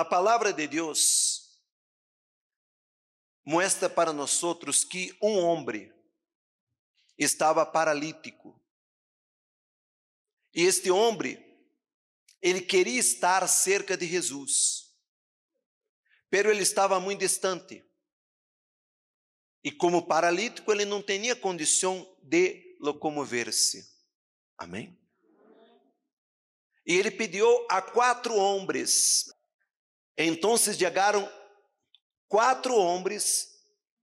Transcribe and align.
a 0.00 0.04
palavra 0.04 0.52
de 0.52 0.66
Deus 0.66 1.60
muestra 3.44 3.88
para 3.88 4.12
nós 4.12 4.40
que 4.84 5.16
um 5.22 5.38
homem 5.38 5.92
estava 7.18 7.64
paralítico. 7.64 8.60
E 10.54 10.62
este 10.62 10.90
homem, 10.90 11.38
ele 12.40 12.60
queria 12.60 12.98
estar 12.98 13.46
cerca 13.48 13.96
de 13.96 14.06
Jesus, 14.06 14.94
pero 16.30 16.50
ele 16.50 16.62
estava 16.62 16.98
muito 17.00 17.20
distante. 17.20 17.84
E 19.62 19.72
como 19.72 20.06
paralítico, 20.06 20.70
ele 20.70 20.84
não 20.84 21.02
tinha 21.02 21.34
condição 21.34 22.06
de 22.22 22.76
locomover-se. 22.80 23.90
Amém? 24.58 24.98
E 26.86 26.94
ele 26.94 27.10
pediu 27.10 27.46
a 27.70 27.80
quatro 27.80 28.34
homens. 28.36 29.33
Então 30.16 30.56
chegaram 30.56 31.30
quatro 32.28 32.74
homens 32.76 33.54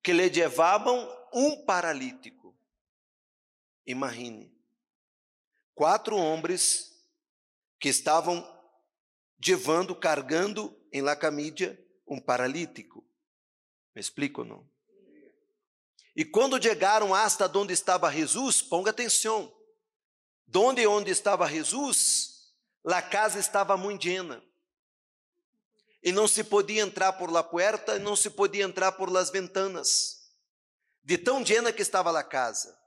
que 0.04 0.12
lhe 0.12 0.30
levavam 0.30 1.10
um 1.34 1.66
paralítico. 1.66 2.56
Imagine. 3.86 4.52
Quatro 5.74 6.16
homens 6.16 6.92
que 7.80 7.90
estavam 7.90 8.46
levando, 9.46 9.96
cargando 9.96 10.78
em 10.92 11.02
la 11.02 11.18
um 12.06 12.20
paralítico. 12.20 13.04
Me 13.96 14.02
explico 14.02 14.44
não? 14.44 14.70
E 16.16 16.26
quando 16.26 16.62
chegaram 16.62 17.16
hasta 17.16 17.48
onde 17.58 17.74
estava 17.74 18.12
Jesus, 18.12 18.62
ponga 18.62 18.92
atenção. 18.92 19.52
Donde 20.46 20.86
onde 20.86 21.10
estava 21.10 21.50
Jesus, 21.50 22.54
a 22.86 23.02
casa 23.02 23.40
estava 23.40 23.78
muito 23.78 24.06
llena. 24.06 24.44
E 26.04 26.12
não 26.12 26.28
se 26.28 26.44
podia 26.44 26.82
entrar 26.82 27.14
por 27.14 27.32
la 27.32 27.44
puerta, 27.44 28.00
não 28.00 28.16
se 28.16 28.30
podia 28.30 28.64
entrar 28.64 28.94
por 28.94 29.12
las 29.12 29.30
ventanas. 29.30 30.32
De 31.04 31.18
tão 31.18 31.44
llena 31.44 31.72
que 31.72 31.82
estava 31.82 32.18
a 32.18 32.24
casa. 32.24 32.78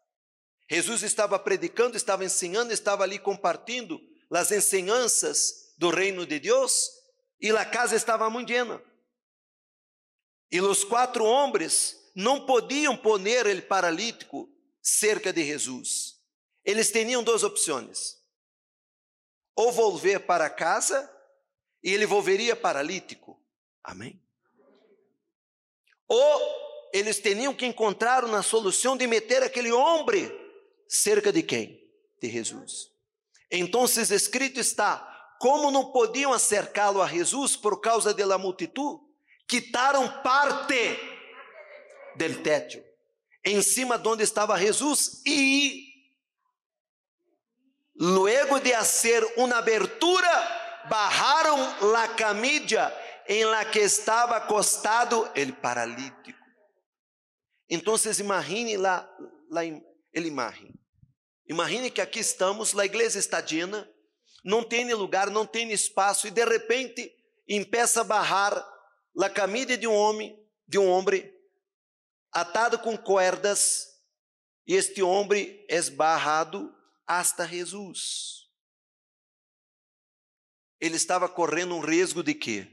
Jesus 0.68 1.02
estava 1.02 1.38
predicando, 1.38 1.96
estava 1.96 2.24
ensinando, 2.24 2.72
estava 2.72 3.04
ali 3.04 3.18
compartilhando 3.18 4.00
as 4.30 4.50
ensinanças 4.50 5.74
do 5.78 5.90
reino 5.90 6.26
de 6.26 6.40
Deus, 6.40 6.90
e 7.40 7.50
a 7.50 7.64
casa 7.64 7.94
estava 7.94 8.28
muito 8.30 8.50
llena. 8.50 8.82
E 10.50 10.60
os 10.60 10.82
quatro 10.82 11.24
homens 11.24 11.96
não 12.14 12.46
podiam 12.46 12.96
poner 12.96 13.46
ele 13.46 13.62
paralítico 13.62 14.48
cerca 14.80 15.32
de 15.32 15.44
Jesus. 15.44 16.14
Eles 16.64 16.90
tinham 16.90 17.22
duas 17.22 17.42
opções: 17.42 18.16
ou 19.54 19.72
volver 19.72 20.20
para 20.20 20.48
casa 20.48 21.10
e 21.84 21.92
ele 21.92 22.06
volveria 22.06 22.56
paralítico. 22.56 23.38
Amém? 23.82 24.18
Ou 26.08 26.90
eles 26.92 27.20
tinham 27.20 27.52
que 27.52 27.66
encontrar 27.66 28.24
uma 28.24 28.42
solução 28.42 28.96
de 28.96 29.06
meter 29.06 29.42
aquele 29.42 29.70
homem 29.70 30.32
cerca 30.88 31.30
de 31.30 31.42
quem? 31.42 31.86
De 32.20 32.30
Jesus. 32.30 32.90
Então, 33.50 33.84
escrito 33.84 34.58
está: 34.58 35.36
como 35.38 35.70
não 35.70 35.92
podiam 35.92 36.32
acercá-lo 36.32 37.02
a 37.02 37.06
Jesus 37.06 37.56
por 37.56 37.80
causa 37.80 38.14
da 38.14 38.38
multitud, 38.38 39.00
quitaram 39.46 40.22
parte 40.22 40.98
del 42.16 42.42
teto, 42.42 42.82
em 43.44 43.60
cima 43.60 43.98
de 43.98 44.08
onde 44.08 44.22
estava 44.22 44.58
Jesus, 44.58 45.20
e 45.26 45.92
luego 47.96 48.58
de 48.60 48.72
hacer 48.72 49.22
uma 49.36 49.56
abertura, 49.56 50.63
barraram 50.88 51.90
la 51.92 52.08
camilla 52.08 52.92
em 53.28 53.44
la 53.44 53.64
que 53.64 53.80
estava 53.80 54.36
acostado 54.36 55.30
el 55.34 55.52
paralítico. 55.54 56.38
Então, 57.68 57.94
imagine 58.20 58.76
lá, 58.76 59.08
lá 59.50 59.64
ele 59.64 60.28
imagem. 60.28 60.72
Imagine 61.48 61.90
que 61.90 62.00
aqui 62.00 62.20
estamos, 62.20 62.78
a 62.78 62.84
igreja 62.84 63.18
está 63.18 63.40
não 64.44 64.62
tem 64.62 64.92
lugar, 64.92 65.30
não 65.30 65.46
tem 65.46 65.70
espaço, 65.72 66.26
e 66.26 66.30
de 66.30 66.44
repente 66.44 67.10
empeça 67.48 68.02
a 68.02 68.04
barrar 68.04 68.54
a 69.18 69.30
camisa 69.30 69.76
de 69.76 69.86
um 69.86 69.94
homem, 69.94 70.38
de 70.66 70.78
um 70.78 70.88
homem, 70.88 71.32
atado 72.32 72.78
com 72.78 72.96
cordas, 72.96 73.86
e 74.66 74.74
este 74.74 75.02
homem 75.02 75.64
é 75.68 75.80
barrado 75.90 76.74
hasta 77.06 77.46
Jesus. 77.46 78.43
Ele 80.84 80.96
estava 80.96 81.30
correndo 81.30 81.74
um 81.74 81.80
risco 81.80 82.22
de 82.22 82.34
quê? 82.34 82.68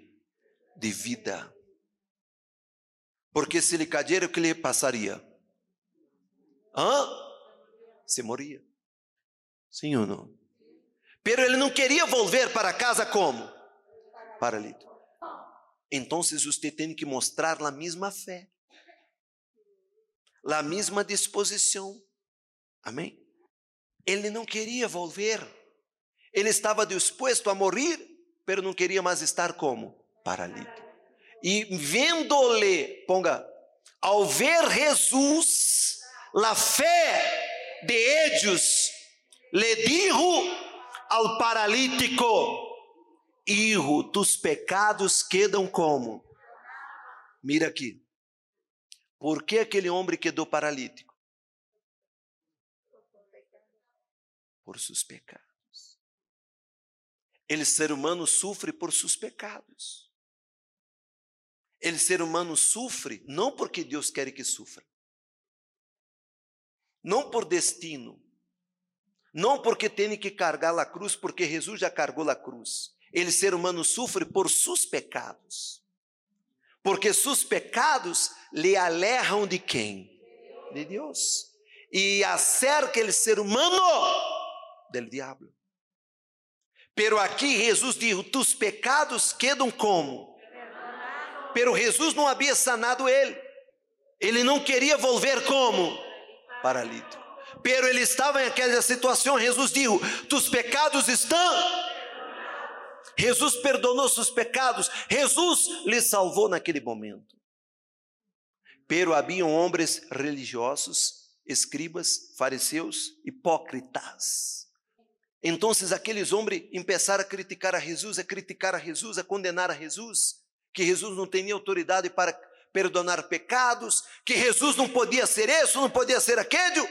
De 0.75 0.91
vida. 0.91 1.55
Porque 3.31 3.61
se 3.61 3.75
ele 3.75 3.85
cair, 3.85 4.21
o 4.25 4.29
que 4.29 4.41
lhe 4.41 4.53
passaria? 4.53 5.15
Hã? 6.75 7.07
se 8.05 8.21
moria. 8.21 8.61
Sim 9.69 9.95
ou 9.95 10.05
não? 10.05 10.37
Pero 11.23 11.41
ele 11.41 11.55
não 11.55 11.71
queria 11.71 12.05
volver 12.05 12.51
para 12.51 12.73
casa 12.73 13.05
como? 13.05 13.49
Paralítico. 14.41 14.91
Então 15.89 16.21
você 16.21 16.69
tem 16.69 16.93
que 16.93 17.05
mostrar 17.05 17.61
a 17.63 17.71
mesma 17.71 18.11
fé, 18.11 18.49
a 20.43 20.61
mesma 20.61 21.05
disposição. 21.05 22.03
Amém? 22.83 23.25
Ele 24.05 24.29
não 24.29 24.45
queria 24.45 24.85
volver. 24.85 25.60
Ele 26.33 26.49
estava 26.49 26.85
disposto 26.85 27.49
a 27.49 27.55
morrer, 27.55 27.99
pero 28.45 28.61
não 28.61 28.73
queria 28.73 29.01
mais 29.01 29.21
estar 29.21 29.53
como? 29.53 29.97
Paralítico. 30.23 30.81
E 31.43 31.65
vendo-lhe, 31.75 33.03
ponga, 33.07 33.45
ao 33.99 34.25
ver 34.25 34.69
Jesus, 34.71 35.99
a 36.33 36.55
fé 36.55 37.81
de 37.83 37.93
ellos 37.93 38.91
le 39.51 39.75
dijo 39.75 40.43
ao 41.09 41.37
paralítico: 41.37 42.71
Hijo, 43.45 44.03
tus 44.11 44.37
pecados 44.37 45.23
quedam 45.23 45.67
como? 45.67 46.23
Mira 47.43 47.67
aqui. 47.67 48.01
Por 49.19 49.43
que 49.43 49.59
aquele 49.59 49.89
homem 49.89 50.17
quedou 50.17 50.45
paralítico? 50.45 51.13
Por 54.63 54.79
seus 54.79 55.03
pecados. 55.03 55.50
Ele, 57.51 57.65
ser 57.65 57.91
humano, 57.91 58.25
sofre 58.25 58.71
por 58.71 58.93
seus 58.93 59.17
pecados. 59.17 60.09
Ele, 61.81 61.99
ser 61.99 62.21
humano, 62.21 62.55
sofre 62.55 63.25
não 63.27 63.51
porque 63.51 63.83
Deus 63.83 64.09
quer 64.09 64.31
que 64.31 64.41
sofra, 64.41 64.85
não 67.03 67.29
por 67.29 67.43
destino, 67.43 68.23
não 69.33 69.61
porque 69.61 69.89
tem 69.89 70.17
que 70.17 70.31
carregar 70.31 70.79
a 70.79 70.85
cruz, 70.85 71.13
porque 71.13 71.45
Jesus 71.45 71.81
já 71.81 71.91
cargou 71.91 72.29
a 72.29 72.37
cruz. 72.37 72.95
Ele, 73.11 73.29
ser 73.29 73.53
humano, 73.53 73.83
sofre 73.83 74.23
por 74.23 74.49
seus 74.49 74.85
pecados. 74.85 75.83
Porque 76.81 77.13
seus 77.13 77.43
pecados 77.43 78.31
lhe 78.53 78.77
aleram 78.77 79.45
de 79.45 79.59
quem? 79.59 80.09
De 80.73 80.85
Deus. 80.85 81.51
E 81.91 82.23
acerca 82.23 82.97
ele 82.97 83.11
ser 83.11 83.41
humano 83.41 83.77
del 84.89 85.09
diabo. 85.09 85.53
Pero 86.95 87.17
aqui 87.19 87.57
Jesus 87.57 87.95
diz: 87.95 88.15
tus 88.31 88.53
pecados 88.53 89.33
quedam 89.33 89.71
como? 89.71 90.35
Pero 91.53 91.75
Jesus 91.75 92.13
não 92.13 92.27
havia 92.27 92.55
sanado 92.55 93.07
ele. 93.09 93.37
Ele 94.19 94.43
não 94.43 94.59
queria 94.59 94.97
volver 94.97 95.43
como? 95.45 96.11
paralítico. 96.61 97.21
Pero 97.63 97.87
ele 97.87 98.01
estava 98.01 98.43
em 98.43 98.47
aquela 98.47 98.81
situação, 98.81 99.39
Jesus 99.39 99.71
disse: 99.71 100.25
tus 100.27 100.47
pecados 100.47 101.07
estão. 101.07 101.91
Jesus 103.17 103.57
perdonou 103.57 104.07
seus 104.07 104.29
pecados, 104.29 104.89
Jesus 105.09 105.85
lhe 105.85 106.01
salvou 106.01 106.47
naquele 106.47 106.79
momento. 106.79 107.35
Pero 108.87 109.13
haviam 109.13 109.53
homens 109.53 110.01
religiosos, 110.11 111.29
escribas, 111.45 112.33
fariseus, 112.37 113.11
hipócritas. 113.25 114.67
Então, 115.43 115.71
aqueles 115.93 116.31
homens 116.31 116.69
começaram 116.71 117.21
a 117.21 117.25
criticar 117.25 117.73
a 117.73 117.79
Jesus, 117.79 118.19
a 118.19 118.23
criticar 118.23 118.75
a 118.75 118.79
Jesus, 118.79 119.17
a 119.17 119.23
condenar 119.23 119.71
a 119.71 119.73
Jesus, 119.73 120.35
que 120.73 120.85
Jesus 120.85 121.17
não 121.17 121.25
tinha 121.25 121.53
autoridade 121.53 122.09
para 122.09 122.31
perdonar 122.71 123.27
pecados, 123.27 124.03
que 124.25 124.37
Jesus 124.37 124.75
não 124.75 124.87
podia 124.87 125.25
ser 125.25 125.49
isso, 125.49 125.81
não 125.81 125.89
podia 125.89 126.19
ser 126.19 126.37
aquele. 126.39 126.87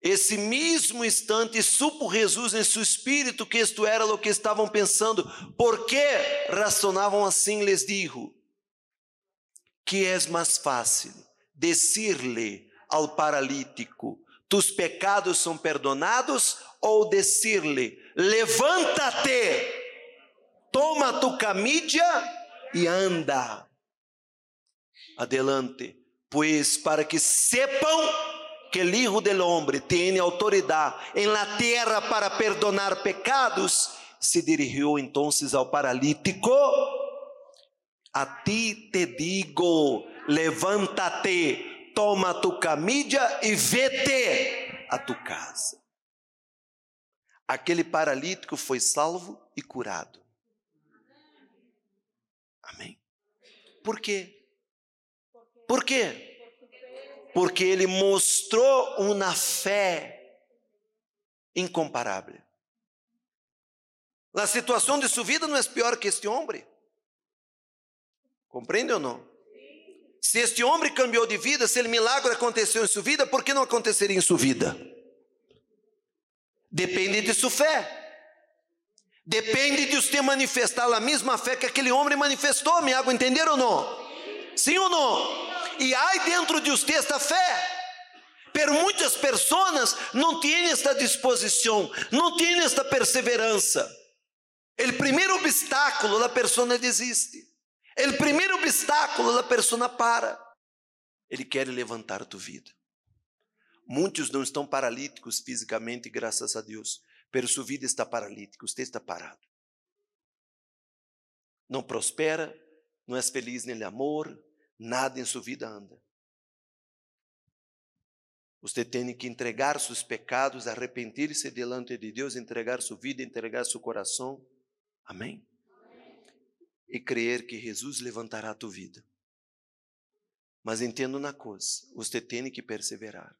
Esse 0.00 0.38
mesmo 0.38 1.04
instante 1.04 1.62
supo 1.62 2.10
Jesus 2.10 2.54
em 2.54 2.62
seu 2.62 2.82
espírito 2.82 3.44
que 3.44 3.58
isto 3.58 3.84
era 3.84 4.06
o 4.06 4.18
que 4.18 4.28
estavam 4.28 4.68
pensando. 4.68 5.24
Por 5.56 5.86
que 5.86 6.00
assim? 7.26 7.64
Lhes 7.64 7.84
digo: 7.84 8.32
que 9.84 10.04
é 10.04 10.18
mais 10.28 10.56
fácil 10.58 11.12
dizer-lhe 11.54 12.70
ao 12.88 13.16
paralítico: 13.16 14.20
tus 14.48 14.70
pecados 14.70 15.38
são 15.38 15.56
perdonados, 15.56 16.58
ou 16.80 17.08
dizer-lhe: 17.08 17.98
levanta-te, 18.16 19.66
toma 20.72 21.20
tu 21.20 21.36
camídia 21.36 22.06
e 22.74 22.86
anda. 22.86 23.68
Adelante, 25.16 25.96
pois 26.30 26.76
para 26.78 27.04
que 27.04 27.18
sepam 27.18 27.98
que 28.70 28.80
el 28.80 28.94
Hijo 28.94 29.20
del 29.20 29.40
Hombre 29.40 29.80
tiene 29.80 30.18
autoridad 30.18 30.96
en 31.14 31.32
la 31.32 31.56
tierra 31.56 32.08
para 32.08 32.36
perdonar 32.36 33.02
pecados, 33.02 33.90
se 34.20 34.42
dirigiu 34.42 34.98
entonces 34.98 35.54
ao 35.54 35.70
paralítico: 35.70 36.52
A 38.12 38.42
ti 38.44 38.90
te 38.90 39.06
digo, 39.06 40.06
levántate, 40.26 41.77
toma 41.98 42.32
tu 42.32 42.60
camilla 42.60 43.40
e 43.42 43.56
vete 43.56 44.86
a 44.88 45.00
tu 45.00 45.20
casa. 45.24 45.82
Aquele 47.48 47.82
paralítico 47.82 48.56
foi 48.56 48.78
salvo 48.78 49.44
e 49.56 49.60
curado. 49.60 50.24
Amém. 52.62 52.96
Por 53.82 53.98
quê? 53.98 54.46
Por 55.66 55.82
quê? 55.82 56.40
Porque 57.34 57.64
ele 57.64 57.88
mostrou 57.88 59.00
uma 59.00 59.34
fé 59.34 60.38
incomparável. 61.56 62.40
A 64.34 64.46
situação 64.46 65.00
de 65.00 65.08
sua 65.08 65.24
vida 65.24 65.48
não 65.48 65.56
é 65.56 65.62
pior 65.64 65.96
que 65.96 66.06
este 66.06 66.28
homem. 66.28 66.64
Compreende 68.48 68.92
ou 68.92 69.00
não? 69.00 69.27
Se 70.20 70.38
este 70.38 70.62
homem 70.64 70.92
cambiou 70.92 71.26
de 71.26 71.36
vida, 71.36 71.66
se 71.68 71.78
ele 71.78 71.88
milagre 71.88 72.32
aconteceu 72.32 72.84
em 72.84 72.88
sua 72.88 73.02
vida, 73.02 73.26
por 73.26 73.42
que 73.42 73.54
não 73.54 73.62
aconteceria 73.62 74.16
em 74.16 74.20
sua 74.20 74.36
vida? 74.36 74.76
Depende 76.70 77.22
de 77.22 77.34
sua 77.34 77.50
fé. 77.50 77.94
Depende 79.24 79.86
de 79.86 79.96
você 79.96 80.20
manifestar 80.22 80.90
a 80.92 81.00
mesma 81.00 81.36
fé 81.36 81.54
que 81.54 81.66
aquele 81.66 81.92
homem 81.92 82.16
manifestou. 82.16 82.82
Me 82.82 82.92
hago 82.92 83.12
entender 83.12 83.46
ou 83.48 83.56
não? 83.56 84.08
Sim 84.56 84.78
ou 84.78 84.88
não? 84.88 85.48
E 85.78 85.94
há 85.94 86.24
dentro 86.24 86.60
de 86.60 86.70
você 86.70 86.94
esta 86.94 87.18
fé. 87.18 87.78
Pero 88.52 88.74
muitas 88.74 89.14
pessoas 89.14 89.96
não 90.12 90.40
têm 90.40 90.70
esta 90.70 90.94
disposição, 90.94 91.90
não 92.10 92.36
têm 92.36 92.58
esta 92.60 92.84
perseverança. 92.84 93.88
O 94.80 94.92
primeiro 94.94 95.36
obstáculo, 95.36 96.22
a 96.22 96.28
pessoa 96.28 96.78
desiste. 96.78 97.47
O 98.06 98.16
primeiro 98.16 98.56
obstáculo, 98.56 99.38
a 99.38 99.42
pessoa 99.42 99.88
para. 99.88 100.38
Ele 101.28 101.44
quer 101.44 101.68
levantar 101.68 102.24
tua 102.24 102.40
vida. 102.40 102.70
Muitos 103.86 104.30
não 104.30 104.42
estão 104.42 104.66
paralíticos 104.66 105.40
fisicamente, 105.40 106.08
graças 106.10 106.54
a 106.56 106.60
Deus, 106.60 107.02
pero 107.30 107.48
sua 107.48 107.64
vida 107.64 107.84
está 107.84 108.04
paralítica, 108.04 108.66
você 108.66 108.82
está 108.82 109.00
parado. 109.00 109.40
Não 111.68 111.82
prospera, 111.82 112.54
não 113.06 113.16
é 113.16 113.22
feliz 113.22 113.64
nele 113.64 113.84
amor, 113.84 114.38
nada 114.78 115.18
em 115.18 115.24
sua 115.24 115.42
vida 115.42 115.68
anda. 115.68 116.00
Você 118.60 118.84
tem 118.84 119.14
que 119.16 119.26
entregar 119.26 119.78
seus 119.80 120.02
pecados, 120.02 120.66
arrepender-se 120.66 121.50
delante 121.50 121.96
de 121.96 122.12
Deus, 122.12 122.36
entregar 122.36 122.82
sua 122.82 122.98
vida, 122.98 123.22
entregar 123.22 123.64
seu 123.64 123.80
coração 123.80 124.44
Amém? 125.08 125.42
E 126.88 126.98
crer 126.98 127.46
que 127.46 127.60
Jesus 127.60 128.00
levantará 128.00 128.50
a 128.50 128.54
tua 128.54 128.70
vida. 128.70 129.04
Mas 130.62 130.80
entendo 130.80 131.18
uma 131.18 131.32
coisa: 131.32 131.86
você 131.94 132.20
tem 132.20 132.50
que 132.50 132.62
perseverar. 132.62 133.38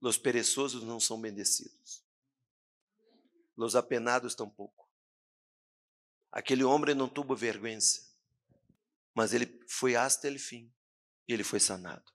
Os 0.00 0.18
perezosos 0.18 0.82
não 0.82 0.98
são 0.98 1.20
bendecidos. 1.20 2.02
Os 3.56 3.76
apenados 3.76 4.34
tampouco. 4.34 4.88
Aquele 6.32 6.64
homem 6.64 6.94
não 6.94 7.08
tuvo 7.08 7.36
vergüenza, 7.36 8.00
mas 9.14 9.34
ele 9.34 9.62
foi 9.68 9.94
até 9.94 10.30
o 10.30 10.38
fim 10.38 10.72
e 11.28 11.32
ele 11.32 11.44
foi 11.44 11.60
sanado. 11.60 12.10